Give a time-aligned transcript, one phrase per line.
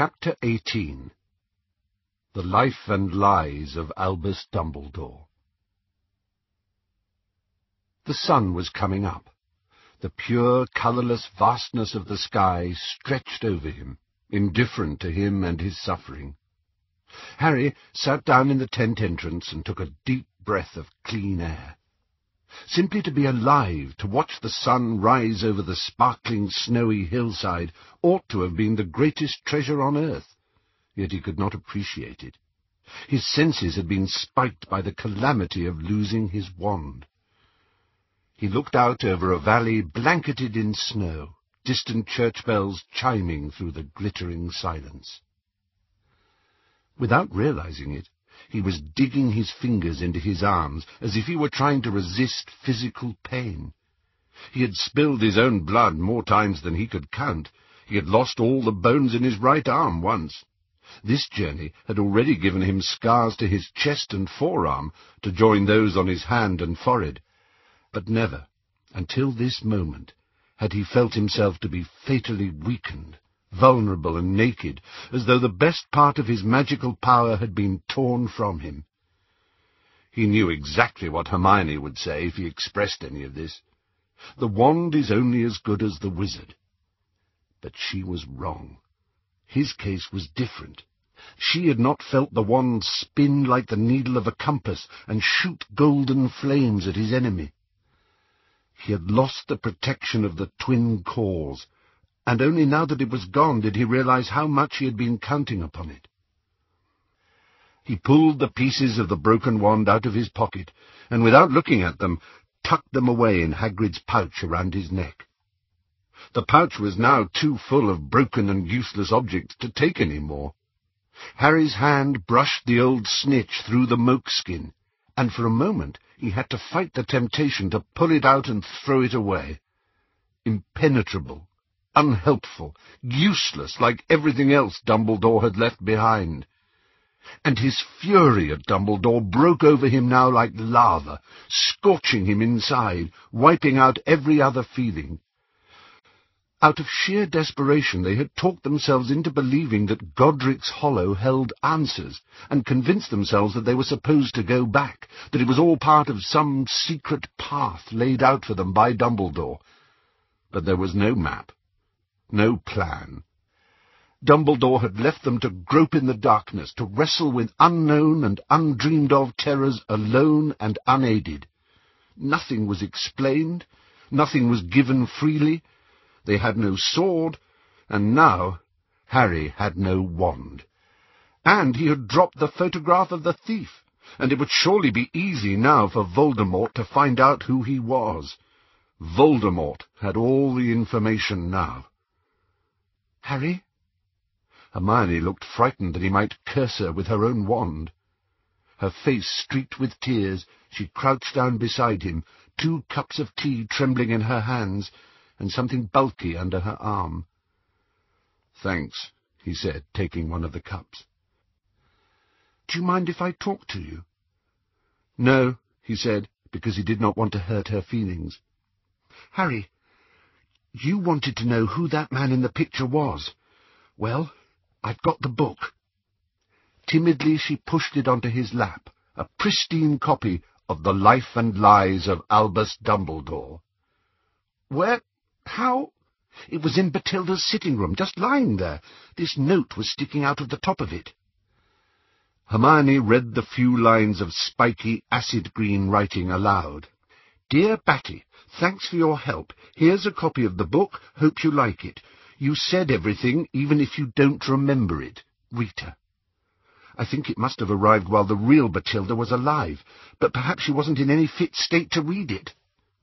[0.00, 1.10] Chapter 18
[2.32, 5.26] The Life and Lies of Albus Dumbledore
[8.04, 9.28] The sun was coming up.
[9.98, 13.98] The pure, colourless vastness of the sky stretched over him,
[14.30, 16.36] indifferent to him and his suffering.
[17.38, 21.76] Harry sat down in the tent entrance and took a deep breath of clean air.
[22.66, 28.26] Simply to be alive, to watch the sun rise over the sparkling snowy hillside, ought
[28.30, 30.34] to have been the greatest treasure on earth.
[30.94, 32.38] Yet he could not appreciate it.
[33.06, 37.06] His senses had been spiked by the calamity of losing his wand.
[38.34, 43.82] He looked out over a valley blanketed in snow, distant church bells chiming through the
[43.82, 45.20] glittering silence.
[46.98, 48.08] Without realizing it,
[48.50, 52.50] he was digging his fingers into his arms as if he were trying to resist
[52.50, 53.72] physical pain.
[54.52, 57.50] He had spilled his own blood more times than he could count.
[57.86, 60.44] He had lost all the bones in his right arm once.
[61.04, 65.96] This journey had already given him scars to his chest and forearm to join those
[65.96, 67.20] on his hand and forehead.
[67.92, 68.46] But never,
[68.94, 70.14] until this moment,
[70.56, 73.18] had he felt himself to be fatally weakened
[73.50, 74.80] vulnerable and naked,
[75.12, 78.84] as though the best part of his magical power had been torn from him.
[80.10, 83.62] He knew exactly what Hermione would say if he expressed any of this.
[84.36, 86.56] The wand is only as good as the wizard.
[87.60, 88.78] But she was wrong.
[89.46, 90.82] His case was different.
[91.36, 95.64] She had not felt the wand spin like the needle of a compass and shoot
[95.74, 97.52] golden flames at his enemy.
[98.74, 101.66] He had lost the protection of the twin cores,
[102.28, 105.16] and only now that it was gone did he realize how much he had been
[105.16, 106.06] counting upon it.
[107.82, 110.70] He pulled the pieces of the broken wand out of his pocket,
[111.08, 112.18] and without looking at them,
[112.62, 115.26] tucked them away in Hagrid's pouch around his neck.
[116.34, 120.52] The pouch was now too full of broken and useless objects to take any more.
[121.36, 124.74] Harry's hand brushed the old snitch through the moke skin,
[125.16, 128.66] and for a moment he had to fight the temptation to pull it out and
[128.84, 129.60] throw it away.
[130.44, 131.47] Impenetrable,
[131.98, 136.46] unhelpful, useless like everything else Dumbledore had left behind.
[137.44, 143.78] And his fury at Dumbledore broke over him now like lava, scorching him inside, wiping
[143.78, 145.18] out every other feeling.
[146.62, 152.20] Out of sheer desperation they had talked themselves into believing that Godric's Hollow held answers,
[152.48, 156.08] and convinced themselves that they were supposed to go back, that it was all part
[156.08, 159.58] of some secret path laid out for them by Dumbledore.
[160.52, 161.52] But there was no map,
[162.30, 163.22] no plan.
[164.24, 169.36] Dumbledore had left them to grope in the darkness, to wrestle with unknown and undreamed-of
[169.36, 171.46] terrors alone and unaided.
[172.16, 173.64] Nothing was explained,
[174.10, 175.62] nothing was given freely.
[176.24, 177.38] They had no sword,
[177.88, 178.58] and now
[179.06, 180.64] Harry had no wand.
[181.44, 183.84] And he had dropped the photograph of the thief,
[184.18, 188.36] and it would surely be easy now for Voldemort to find out who he was.
[189.00, 191.86] Voldemort had all the information now.
[193.28, 193.62] Harry?
[194.72, 197.92] Hermione looked frightened that he might curse her with her own wand.
[198.78, 202.24] Her face streaked with tears, she crouched down beside him,
[202.56, 204.90] two cups of tea trembling in her hands,
[205.38, 207.26] and something bulky under her arm.
[208.62, 209.10] Thanks,
[209.42, 211.04] he said, taking one of the cups.
[212.66, 214.04] Do you mind if I talk to you?
[215.18, 218.40] No, he said, because he did not want to hurt her feelings.
[219.32, 219.68] Harry,
[220.82, 223.34] you wanted to know who that man in the picture was.
[223.96, 224.32] Well,
[224.82, 225.58] I've got the book.
[226.86, 232.08] Timidly she pushed it onto his lap, a pristine copy of The Life and Lies
[232.08, 233.60] of Albus Dumbledore.
[234.68, 235.00] Where?
[235.44, 235.92] How?
[236.48, 238.80] It was in Bathilda's sitting room, just lying there.
[239.16, 241.12] This note was sticking out of the top of it.
[242.46, 246.88] Hermione read the few lines of spiky, acid-green writing aloud.
[247.50, 248.24] Dear Batty,
[248.60, 249.52] thanks for your help.
[249.76, 251.00] Here's a copy of the book.
[251.16, 252.00] Hope you like it.
[252.38, 255.22] You said everything, even if you don't remember it.
[255.52, 255.96] Rita.
[256.96, 259.84] I think it must have arrived while the real Bathilda was alive,
[260.18, 262.54] but perhaps she wasn't in any fit state to read it.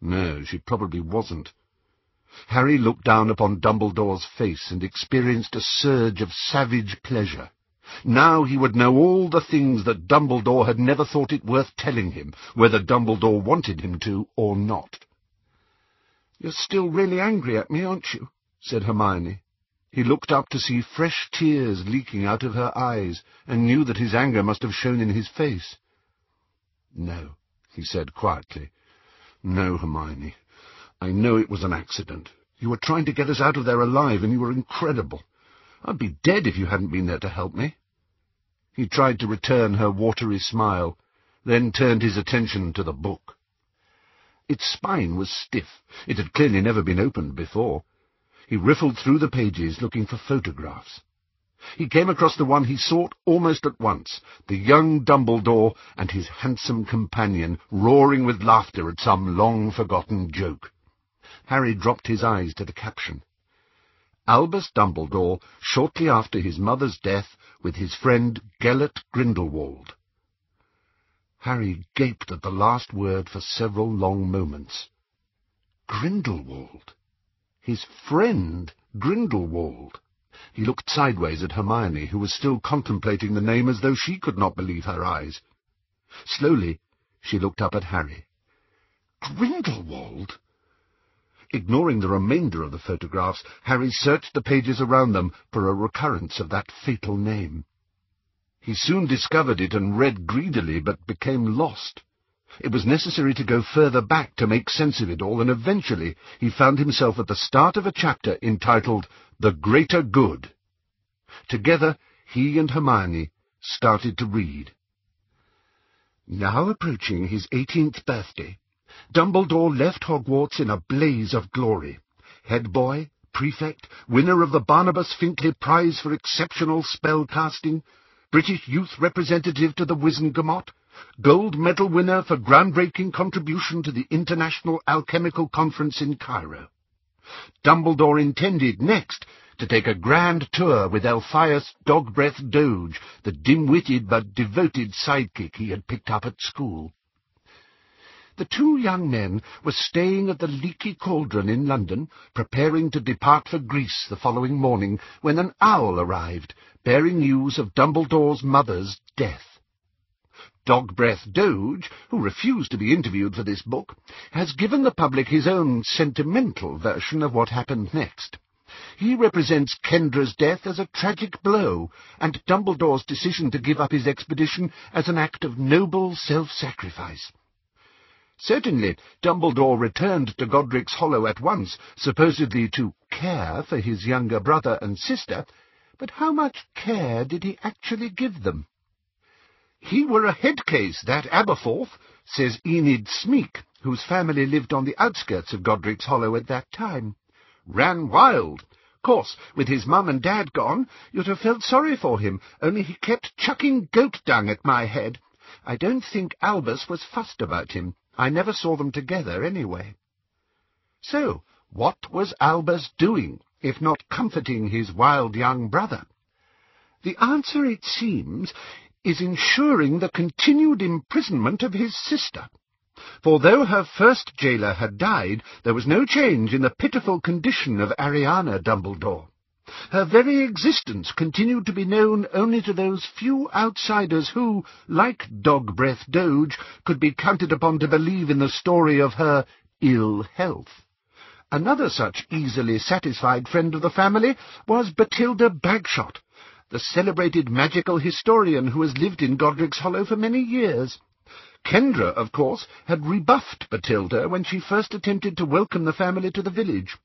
[0.02, 1.54] No, she probably wasn't.
[2.48, 7.50] Harry looked down upon Dumbledore's face and experienced a surge of savage pleasure.
[8.04, 12.12] Now he would know all the things that Dumbledore had never thought it worth telling
[12.12, 15.05] him, whether Dumbledore wanted him to or not.
[16.38, 18.28] "You're still really angry at me, aren't you?"
[18.60, 19.42] said Hermione.
[19.90, 23.96] He looked up to see fresh tears leaking out of her eyes, and knew that
[23.96, 25.78] his anger must have shown in his face.
[26.94, 27.38] "No,"
[27.72, 28.72] he said quietly.
[29.44, 30.36] "No, Hermione.
[31.00, 32.32] I know it was an accident.
[32.60, 35.24] You were trying to get us out of there alive, and you were incredible.
[35.86, 37.78] I'd be dead if you hadn't been there to help me.
[38.74, 40.98] He tried to return her watery smile,
[41.46, 43.38] then turned his attention to the book.
[44.48, 45.82] Its spine was stiff.
[46.08, 47.84] It had clearly never been opened before.
[48.48, 51.02] He riffled through the pages, looking for photographs.
[51.78, 56.28] He came across the one he sought almost at once, the young Dumbledore and his
[56.28, 60.72] handsome companion roaring with laughter at some long-forgotten joke.
[61.46, 63.24] Harry dropped his eyes to the caption.
[64.28, 69.95] Albus Dumbledore, shortly after his mother's death, with his friend Gellert Grindelwald.
[71.46, 74.90] Harry gaped at the last word for several long moments.
[75.86, 76.96] Grindelwald.
[77.62, 80.00] His friend Grindelwald.
[80.54, 84.40] He looked sideways at Hermione, who was still contemplating the name as though she could
[84.40, 85.40] not believe her eyes.
[86.26, 86.80] Slowly,
[87.22, 88.26] she looked up at Harry.
[89.22, 90.40] Grindelwald?
[91.52, 96.40] Ignoring the remainder of the photographs, Harry searched the pages around them for a recurrence
[96.40, 97.66] of that fatal name.
[98.66, 102.02] He soon discovered it and read greedily, but became lost.
[102.60, 106.16] It was necessary to go further back to make sense of it all, and eventually
[106.40, 109.08] he found himself at the start of a chapter entitled
[109.40, 110.52] The Greater Good.
[111.48, 111.96] Together,
[112.34, 113.30] he and Hermione
[113.62, 114.72] started to read.
[116.26, 118.58] Now approaching his eighteenth birthday,
[119.14, 122.00] Dumbledore left Hogwarts in a blaze of glory.
[122.46, 127.84] Head boy, prefect, winner of the Barnabas Finkley Prize for Exceptional Spell Casting,
[128.36, 130.68] British Youth Representative to the Wizengamot,
[131.22, 136.68] gold medal winner for groundbreaking contribution to the International Alchemical Conference in Cairo.
[137.64, 139.26] Dumbledore intended next
[139.60, 145.70] to take a grand tour with Elphias Dogbreath Doge, the dim-witted but devoted sidekick he
[145.70, 146.92] had picked up at school.
[148.38, 153.48] The two young men were staying at the Leaky Cauldron in London, preparing to depart
[153.48, 156.54] for Greece the following morning, when an owl arrived,
[156.84, 159.60] bearing news of Dumbledore's mother's death.
[160.66, 163.96] Dogbreath Doge, who refused to be interviewed for this book,
[164.32, 168.38] has given the public his own sentimental version of what happened next.
[168.98, 171.90] He represents Kendra's death as a tragic blow,
[172.20, 177.32] and Dumbledore's decision to give up his expedition as an act of noble self-sacrifice.
[178.38, 184.78] Certainly, Dumbledore returned to Godric's Hollow at once, supposedly to care for his younger brother
[184.82, 185.46] and sister,
[185.98, 188.68] but how much care did he actually give them?
[189.80, 194.98] He were a head case, that Aberforth, says Enid Smeek, whose family lived on the
[194.98, 197.16] outskirts of Godric's Hollow at that time.
[197.66, 198.66] Ran wild.
[199.02, 202.96] Course, with his mum and dad gone, you'd have felt sorry for him, only he
[202.96, 205.20] kept chucking goat dung at my head.
[205.66, 207.96] I don't think Albus was fussed about him.
[208.18, 209.96] I never saw them together, anyway.
[211.02, 216.06] So, what was Albus doing, if not comforting his wild young brother?
[217.04, 218.54] The answer, it seems,
[219.04, 222.48] is ensuring the continued imprisonment of his sister.
[223.22, 227.82] For though her first jailer had died, there was no change in the pitiful condition
[227.82, 229.28] of Ariana Dumbledore.
[229.90, 236.06] Her very existence continued to be known only to those few outsiders who, like Dogbreath
[236.08, 239.44] Doge, could be counted upon to believe in the story of her
[239.82, 240.84] ill health.
[241.52, 244.38] Another such easily satisfied friend of the family
[244.68, 246.18] was Bathilda Bagshot,
[246.70, 251.00] the celebrated magical historian who has lived in Godric's Hollow for many years.
[251.66, 256.44] Kendra, of course, had rebuffed Bathilda when she first attempted to welcome the family to
[256.44, 256.98] the village.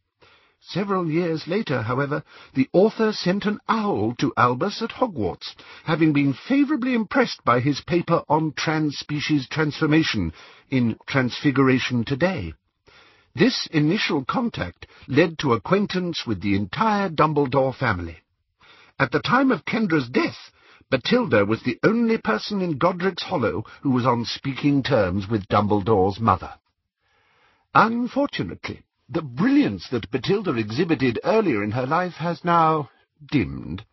[0.62, 2.22] Several years later, however,
[2.54, 7.80] the author sent an owl to Albus at Hogwarts, having been favourably impressed by his
[7.80, 10.32] paper on trans-species transformation
[10.68, 12.52] in Transfiguration Today.
[13.34, 18.18] This initial contact led to acquaintance with the entire Dumbledore family.
[18.98, 20.52] At the time of Kendra's death,
[20.90, 26.20] Bathilda was the only person in Godric's Hollow who was on speaking terms with Dumbledore's
[26.20, 26.54] mother.
[27.74, 32.90] Unfortunately, the brilliance that Bathilda exhibited earlier in her life has now
[33.32, 33.84] dimmed.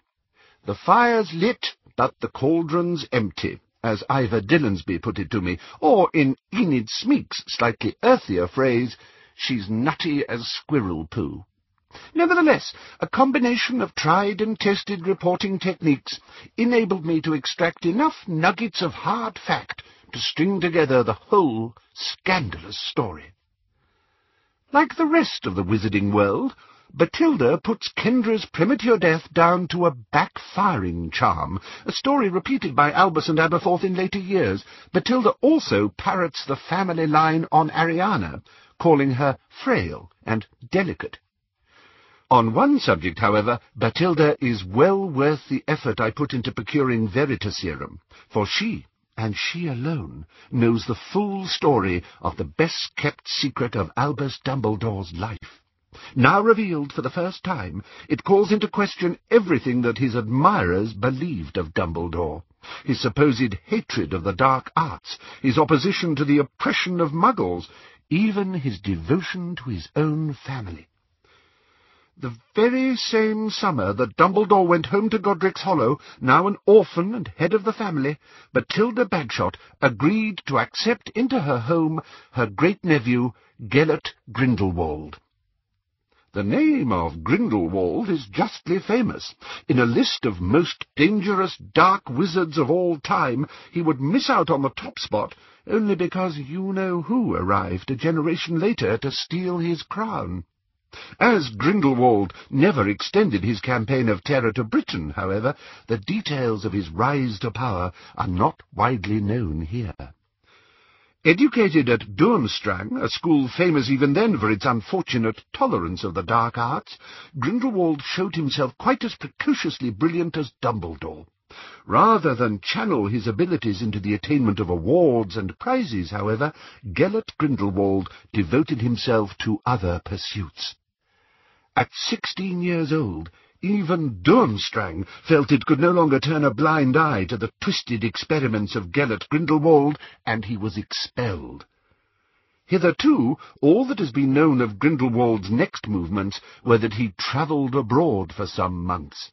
[0.67, 6.11] The fire's lit, but the cauldron's empty, as Ivor Dillonsby put it to me, or
[6.13, 8.95] in Enid Smeek's slightly earthier phrase,
[9.35, 11.45] she's nutty as squirrel poo.
[12.13, 16.19] Nevertheless, a combination of tried and tested reporting techniques
[16.57, 19.81] enabled me to extract enough nuggets of hard fact
[20.13, 23.33] to string together the whole scandalous story.
[24.73, 26.53] Like the rest of the wizarding world,
[26.93, 33.29] Bathilda puts Kendra's premature death down to a backfiring charm, a story repeated by Albus
[33.29, 34.65] and Aberforth in later years.
[34.93, 38.41] Bathilda also parrots the family line on Ariana,
[38.77, 41.19] calling her frail and delicate.
[42.29, 47.99] On one subject, however, Bathilda is well worth the effort I put into procuring Veritaserum,
[48.27, 48.85] for she,
[49.17, 55.63] and she alone, knows the full story of the best-kept secret of Albus Dumbledore's life.
[56.15, 61.57] Now revealed for the first time, it calls into question everything that his admirers believed
[61.57, 62.43] of Dumbledore.
[62.83, 67.67] His supposed hatred of the dark arts, his opposition to the oppression of muggles,
[68.09, 70.87] even his devotion to his own family.
[72.19, 77.27] The very same summer that Dumbledore went home to Godric's Hollow, now an orphan and
[77.27, 78.17] head of the family,
[78.51, 83.33] Bathilda Bagshot agreed to accept into her home her great-nephew,
[83.67, 85.19] Gellert Grindelwald.
[86.33, 89.35] The name of Grindelwald is justly famous.
[89.67, 94.49] In a list of most dangerous dark wizards of all time, he would miss out
[94.49, 95.35] on the top spot
[95.67, 100.45] only because you-know-who arrived a generation later to steal his crown.
[101.19, 105.53] As Grindelwald never extended his campaign of terror to Britain, however,
[105.87, 109.93] the details of his rise to power are not widely known here.
[111.25, 116.57] Educated at Durmstrang, a school famous even then for its unfortunate tolerance of the dark
[116.57, 116.97] arts,
[117.37, 121.25] Grindelwald showed himself quite as precociously brilliant as Dumbledore.
[121.85, 126.51] Rather than channel his abilities into the attainment of awards and prizes, however,
[126.91, 130.75] Gellert Grindelwald devoted himself to other pursuits.
[131.73, 137.23] At sixteen years old, even Durmstrang felt it could no longer turn a blind eye
[137.23, 141.65] to the twisted experiments of Gellert Grindelwald, and he was expelled.
[142.65, 148.33] Hitherto, all that has been known of Grindelwald's next movements were that he travelled abroad
[148.33, 149.31] for some months.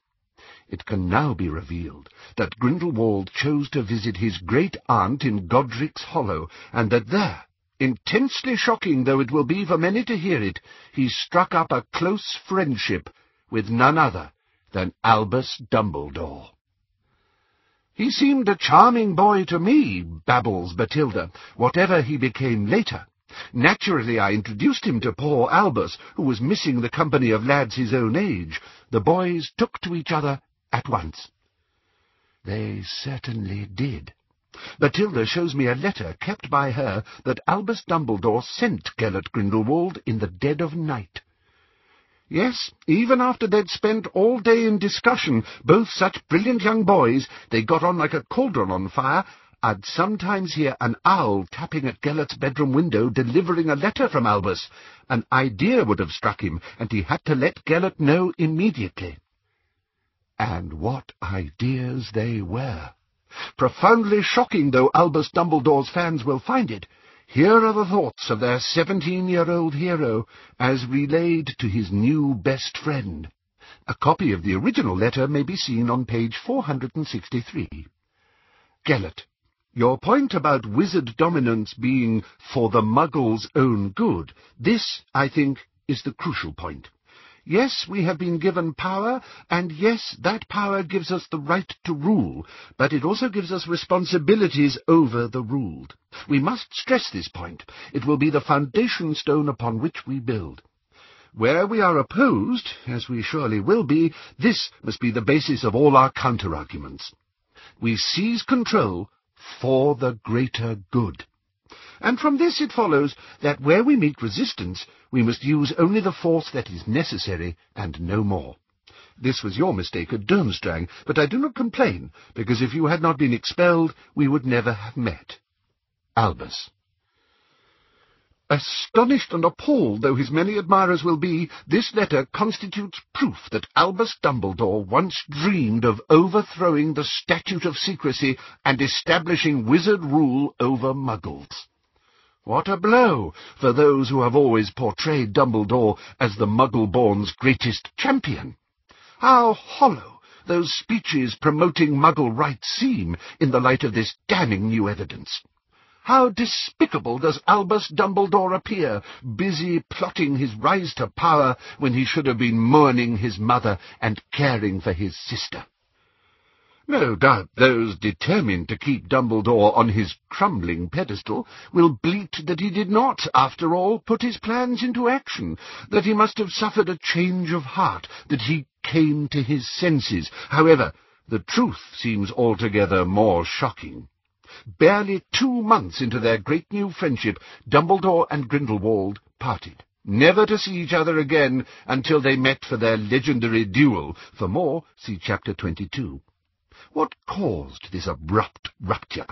[0.75, 6.49] It can now be revealed that Grindelwald chose to visit his great-aunt in Godric's Hollow,
[6.73, 7.45] and that there,
[7.79, 10.59] Intensely shocking though it will be for many to hear it,
[10.93, 13.09] he struck up a close friendship
[13.53, 14.33] with none other
[14.73, 16.51] than Albus Dumbledore.
[17.93, 23.07] He seemed a charming boy to me, babbles Bathilda, whatever he became later.
[23.53, 27.95] Naturally I introduced him to poor Albus, who was missing the company of lads his
[27.95, 28.61] own age.
[28.91, 30.41] The boys took to each other
[30.75, 31.29] at once.
[32.45, 34.13] They certainly did.
[34.81, 40.19] Bathilda shows me a letter kept by her that Albus Dumbledore sent Gellert Grindelwald in
[40.19, 41.21] the dead of night.
[42.29, 47.63] Yes, even after they'd spent all day in discussion, both such brilliant young boys, they
[47.63, 49.25] got on like a cauldron on fire,
[49.63, 54.69] I'd sometimes hear an owl tapping at Gellert's bedroom window delivering a letter from Albus.
[55.09, 59.19] An idea would have struck him, and he had to let Gellert know immediately.
[60.39, 62.91] And what ideas they were!
[63.57, 66.87] Profoundly shocking though Albus Dumbledore's fans will find it,
[67.27, 70.27] here are the thoughts of their seventeen-year-old hero
[70.59, 73.29] as relayed to his new best friend.
[73.87, 77.87] A copy of the original letter may be seen on page 463.
[78.85, 79.27] Gellert,
[79.73, 82.23] your point about wizard dominance being
[82.53, 86.91] for the muggle's own good, this, I think, is the crucial point.
[87.47, 89.21] Yes, we have been given power,
[89.51, 92.47] and yes, that power gives us the right to rule,
[92.79, 95.95] but it also gives us responsibilities over the ruled.
[96.27, 97.63] We must stress this point.
[97.93, 100.63] It will be the foundation stone upon which we build.
[101.35, 105.75] Where we are opposed, as we surely will be, this must be the basis of
[105.75, 107.13] all our counter-arguments.
[107.79, 109.11] We seize control
[109.61, 111.27] for the greater good
[112.01, 116.13] and from this it follows that where we meet resistance, we must use only the
[116.13, 118.57] force that is necessary, and no more.
[119.17, 123.01] This was your mistake at Durmstrang, but I do not complain, because if you had
[123.01, 125.39] not been expelled, we would never have met.
[126.17, 126.71] Albus.
[128.51, 134.19] Astonished and appalled though his many admirers will be, this letter constitutes proof that Albus
[134.23, 141.69] Dumbledore once dreamed of overthrowing the statute of secrecy and establishing wizard rule over muggles.
[142.43, 148.57] What a blow for those who have always portrayed Dumbledore as the Muggle-born's greatest champion.
[149.21, 154.91] How hollow those speeches promoting Muggle rights seem in the light of this damning new
[154.91, 155.41] evidence.
[156.05, 159.01] How despicable does Albus Dumbledore appear,
[159.37, 164.23] busy plotting his rise to power when he should have been mourning his mother and
[164.31, 165.65] caring for his sister.
[166.87, 172.69] No doubt those determined to keep Dumbledore on his crumbling pedestal will bleat that he
[172.69, 175.57] did not, after all, put his plans into action,
[175.89, 180.31] that he must have suffered a change of heart, that he came to his senses.
[180.51, 180.93] However,
[181.27, 184.09] the truth seems altogether more shocking.
[184.79, 189.83] Barely two months into their great new friendship, Dumbledore and Grindelwald parted.
[190.05, 194.17] never to see each other again until they met for their legendary duel.
[194.39, 196.21] For more, see chapter 22.
[196.93, 199.27] What caused this abrupt rupture?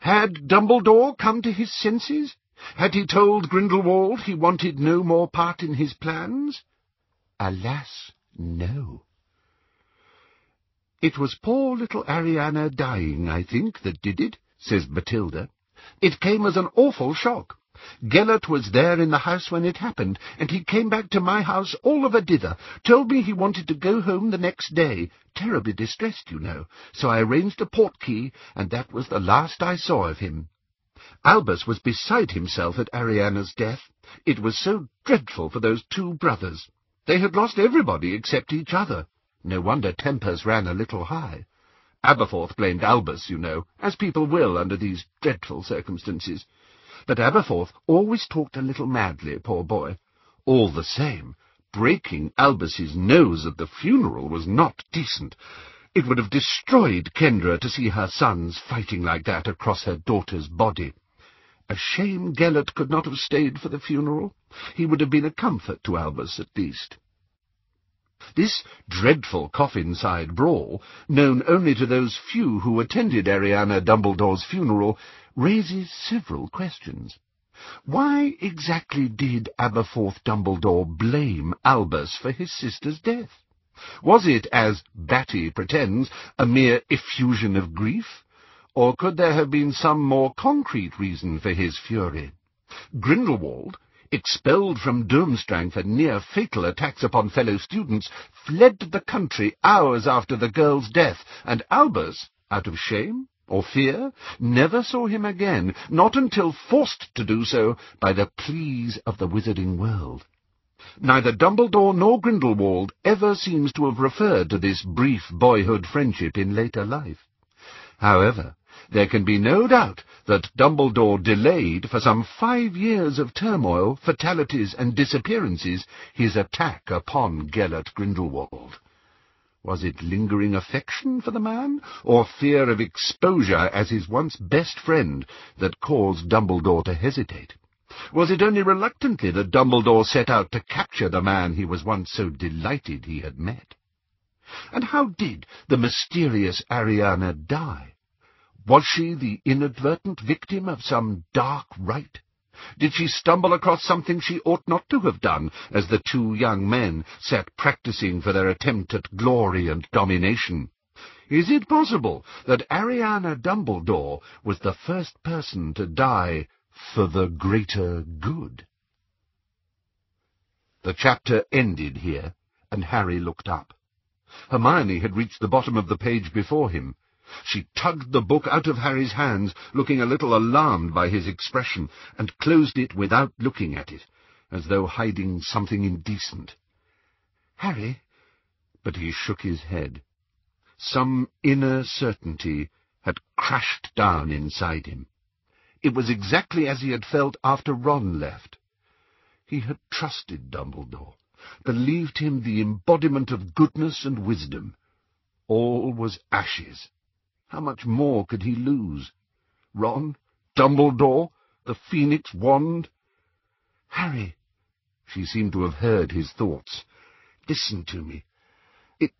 [0.00, 2.36] Had Dumbledore come to his senses?
[2.76, 6.62] Had he told Grindelwald he wanted no more part in his plans?
[7.40, 9.04] Alas, no.
[11.04, 15.50] It was poor little Ariana dying, I think, that did it, says Bathilda.
[16.00, 17.58] It came as an awful shock.
[18.08, 21.42] Gellert was there in the house when it happened, and he came back to my
[21.42, 25.10] house all of a dither, told me he wanted to go home the next day,
[25.34, 29.76] terribly distressed, you know, so I arranged a portkey, and that was the last I
[29.76, 30.48] saw of him.
[31.22, 33.90] Albus was beside himself at Ariana's death.
[34.24, 36.66] It was so dreadful for those two brothers.
[37.06, 39.06] They had lost everybody except each other.
[39.46, 41.44] No wonder tempers ran a little high.
[42.02, 46.46] Aberforth blamed Albus, you know, as people will under these dreadful circumstances.
[47.06, 49.98] But Aberforth always talked a little madly, poor boy.
[50.46, 51.36] All the same,
[51.74, 55.36] breaking Albus's nose at the funeral was not decent.
[55.94, 60.48] It would have destroyed Kendra to see her sons fighting like that across her daughter's
[60.48, 60.94] body.
[61.68, 64.34] A shame Gellert could not have stayed for the funeral.
[64.74, 66.96] He would have been a comfort to Albus, at least.
[68.34, 74.98] This dreadful coffin-side brawl, known only to those few who attended Ariana Dumbledore's funeral,
[75.36, 77.18] raises several questions.
[77.84, 83.42] Why exactly did Aberforth Dumbledore blame Albus for his sister's death?
[84.02, 88.24] Was it, as Batty pretends, a mere effusion of grief?
[88.74, 92.32] Or could there have been some more concrete reason for his fury?
[92.98, 93.76] Grindelwald,
[94.14, 98.08] expelled from Durmstrang for near-fatal attacks upon fellow students,
[98.46, 104.12] fled the country hours after the girl's death, and Albus, out of shame, or fear,
[104.40, 109.28] never saw him again, not until forced to do so by the pleas of the
[109.28, 110.24] wizarding world.
[111.00, 116.54] Neither Dumbledore nor Grindelwald ever seems to have referred to this brief boyhood friendship in
[116.54, 117.26] later life.
[117.98, 118.54] However,
[118.90, 124.74] there can be no doubt that Dumbledore delayed for some five years of turmoil, fatalities,
[124.74, 128.78] and disappearances his attack upon Gellert Grindelwald.
[129.62, 134.78] Was it lingering affection for the man, or fear of exposure as his once best
[134.78, 135.24] friend,
[135.58, 137.54] that caused Dumbledore to hesitate?
[138.12, 142.10] Was it only reluctantly that Dumbledore set out to capture the man he was once
[142.10, 143.74] so delighted he had met?
[144.72, 147.93] And how did the mysterious Ariana die?
[148.66, 152.20] Was she the inadvertent victim of some dark rite?
[152.78, 156.68] Did she stumble across something she ought not to have done, as the two young
[156.68, 160.70] men sat practising for their attempt at glory and domination?
[161.28, 166.48] Is it possible that Ariana Dumbledore was the first person to die
[166.94, 168.66] for the greater good?
[170.84, 172.34] The chapter ended here,
[172.70, 173.74] and Harry looked up.
[174.50, 176.94] Hermione had reached the bottom of the page before him.
[177.46, 181.88] She tugged the book out of Harry's hands, looking a little alarmed by his expression,
[182.18, 184.04] and closed it without looking at it,
[184.50, 186.56] as though hiding something indecent.
[187.56, 188.02] Harry...
[188.82, 190.02] But he shook his head.
[190.76, 192.70] Some inner certainty
[193.02, 195.06] had crashed down inside him.
[195.80, 198.58] It was exactly as he had felt after Ron left.
[199.46, 201.14] He had trusted Dumbledore,
[201.64, 204.74] believed him the embodiment of goodness and wisdom.
[205.46, 206.88] All was ashes.
[207.54, 209.12] How much more could he lose?
[209.74, 210.16] Ron?
[210.56, 211.30] Dumbledore?
[211.66, 212.88] The Phoenix wand?
[213.86, 214.34] Harry!
[215.06, 216.84] She seemed to have heard his thoughts.
[217.48, 218.24] Listen to me.
[218.98, 219.12] It...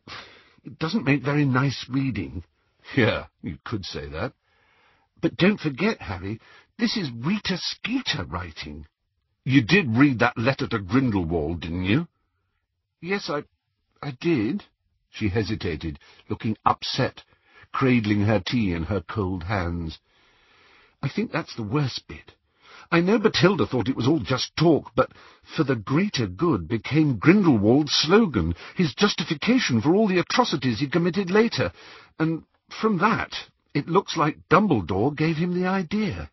[0.65, 2.43] it doesn't make very nice reading.
[2.97, 4.33] Yeah, you could say that.
[5.23, 6.41] But don't forget, Harry,
[6.77, 8.89] this is Rita Skeeter writing.
[9.45, 12.09] You did read that letter to Grindelwald, didn't you?
[13.01, 13.45] Yes, I...
[14.03, 14.65] I did.
[15.09, 17.23] She hesitated, looking upset
[17.75, 19.99] cradling her tea in her cold hands.
[21.03, 22.33] I think that's the worst bit.
[22.91, 25.11] I know Bathilda thought it was all just talk, but
[25.57, 31.31] for the greater good became Grindelwald's slogan, his justification for all the atrocities he committed
[31.31, 31.73] later,
[32.19, 32.45] and
[32.81, 33.35] from that
[33.75, 36.31] it looks like Dumbledore gave him the idea.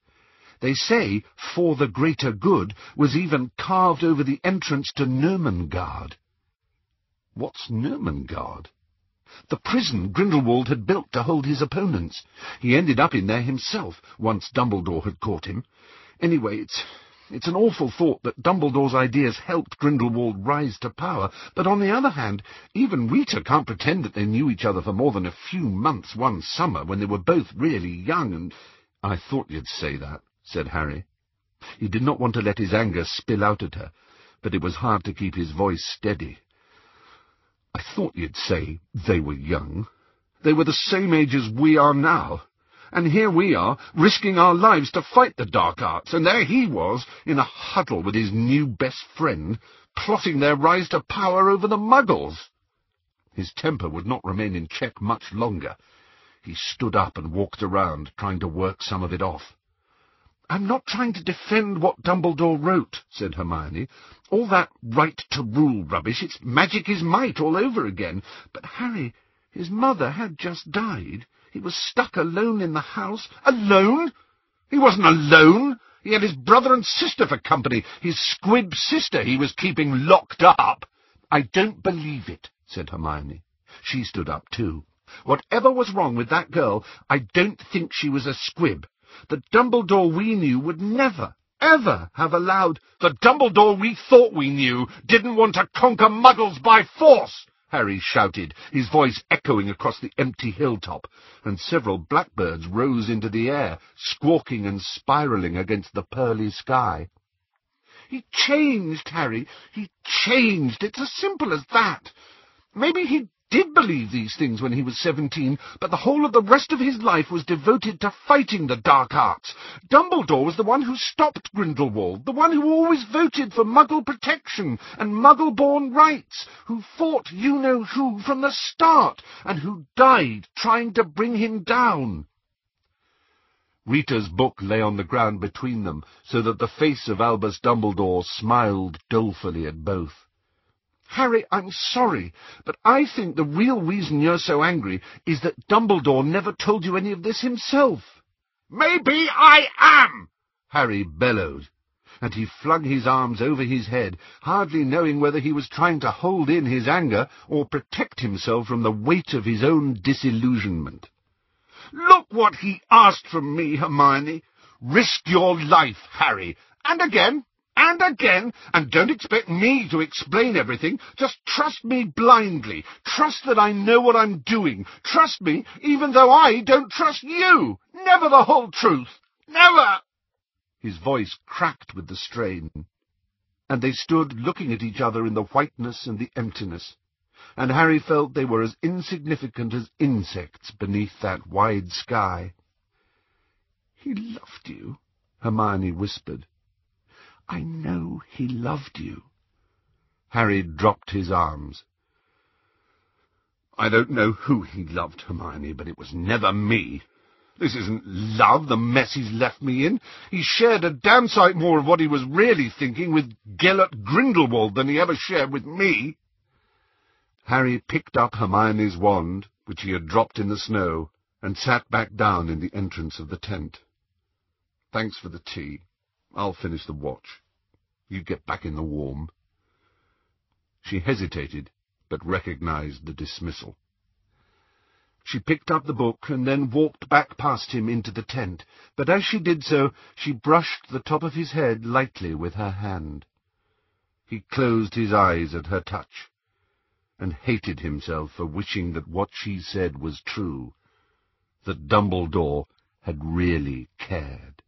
[0.60, 1.24] They say,
[1.56, 6.14] for the greater good, was even carved over the entrance to Nurmengard.
[7.34, 8.68] What's Nurmengard?
[9.48, 12.22] The prison Grindelwald had built to hold his opponents.
[12.60, 15.64] He ended up in there himself, once Dumbledore had caught him.
[16.20, 16.84] Anyway, it's...
[17.30, 21.90] It's an awful thought that Dumbledore's ideas helped Grindelwald rise to power, but on the
[21.90, 25.32] other hand, even Rita can't pretend that they knew each other for more than a
[25.50, 28.54] few months one summer when they were both really young and...
[29.02, 31.06] I thought you'd say that, said Harry.
[31.80, 33.94] He did not want to let his anger spill out at her,
[34.42, 36.40] but it was hard to keep his voice steady.
[37.74, 39.88] I thought you'd say they were young.
[40.44, 42.44] They were the same age as we are now.
[42.92, 46.68] And here we are, risking our lives to fight the dark arts, and there he
[46.68, 49.58] was, in a huddle with his new best friend,
[49.96, 52.50] plotting their rise to power over the muggles.
[53.34, 55.78] His temper would not remain in check much longer.
[56.44, 59.56] He stood up and walked around, trying to work some of it off.
[60.50, 63.88] I'm not trying to defend what Dumbledore wrote, said Hermione.
[64.32, 68.24] All that right to rule rubbish, it's magic is might all over again.
[68.54, 69.14] But, Harry,
[69.52, 71.28] his mother had just died.
[71.52, 73.28] He was stuck alone in the house.
[73.46, 74.14] Alone?
[74.70, 75.80] He wasn't alone.
[76.02, 77.84] He had his brother and sister for company.
[78.00, 80.86] His squib sister he was keeping locked up.
[81.30, 83.44] I don't believe it, said Hermione.
[83.84, 84.86] She stood up too.
[85.26, 88.88] Whatever was wrong with that girl, I don't think she was a squib.
[89.28, 92.80] The Dumbledore we knew would never, ever have allowed...
[93.00, 98.54] The Dumbledore we thought we knew didn't want to conquer muggles by force, Harry shouted,
[98.72, 101.08] his voice echoing across the empty hilltop,
[101.46, 107.08] and several blackbirds rose into the air, squawking and spiralling against the pearly sky.
[108.10, 109.48] He changed, Harry.
[109.72, 110.84] He changed.
[110.84, 112.12] It's as simple as that.
[112.76, 116.42] Maybe he did believe these things when he was seventeen, but the whole of the
[116.42, 119.54] rest of his life was devoted to fighting the dark arts.
[119.90, 124.80] Dumbledore was the one who stopped Grindelwald, the one who always voted for Muggle protection
[124.98, 131.36] and Muggle-born rights, who fought you-know-who from the start, and who died trying to bring
[131.36, 132.26] him down.
[133.86, 138.24] Rita's book lay on the ground between them, so that the face of Albus Dumbledore
[138.24, 140.14] smiled dolefully at both.
[141.12, 142.32] Harry, I'm sorry,
[142.66, 146.96] but I think the real reason you're so angry is that Dumbledore never told you
[146.96, 148.00] any of this himself.
[148.70, 150.30] Maybe I am,
[150.70, 151.68] Harry bellowed,
[152.22, 156.12] and he flung his arms over his head, hardly knowing whether he was trying to
[156.12, 161.10] hold in his anger or protect himself from the weight of his own disillusionment.
[161.92, 164.44] Look what he asked from me, Hermione.
[164.82, 167.44] Risk your life, Harry, and again,
[167.76, 171.00] and again, and don't expect me to explain everything.
[171.18, 172.84] Just trust me blindly.
[173.06, 174.86] Trust that I know what I'm doing.
[175.04, 177.78] Trust me, even though I don't trust you.
[177.94, 179.20] Never the whole truth.
[179.48, 180.00] Never!
[180.80, 182.72] His voice cracked with the strain,
[183.70, 186.96] and they stood looking at each other in the whiteness and the emptiness,
[187.56, 192.54] and Harry felt they were as insignificant as insects beneath that wide sky.
[193.96, 194.98] He loved you,
[195.40, 196.48] Hermione whispered.
[197.52, 199.24] I know he loved you.
[200.30, 201.84] Harry dropped his arms.
[203.78, 207.02] I don't know who he loved, Hermione, but it was never me.
[207.60, 210.00] This isn't love, the mess he's left me in.
[210.30, 214.76] He shared a damn sight more of what he was really thinking with Gellert Grindelwald
[214.76, 216.16] than he ever shared with me.
[217.44, 221.10] Harry picked up Hermione's wand, which he had dropped in the snow,
[221.42, 223.80] and sat back down in the entrance of the tent.
[224.94, 225.82] Thanks for the tea.
[226.34, 227.42] I'll finish the watch.
[228.08, 229.30] You get back in the warm.
[230.82, 231.70] She hesitated,
[232.10, 233.78] but recognized the dismissal.
[235.24, 238.66] She picked up the book and then walked back past him into the tent,
[238.96, 242.72] but as she did so, she brushed the top of his head lightly with her
[242.72, 243.26] hand.
[244.26, 246.32] He closed his eyes at her touch,
[247.20, 250.74] and hated himself for wishing that what she said was true,
[251.66, 252.66] that Dumbledore
[253.02, 254.64] had really cared.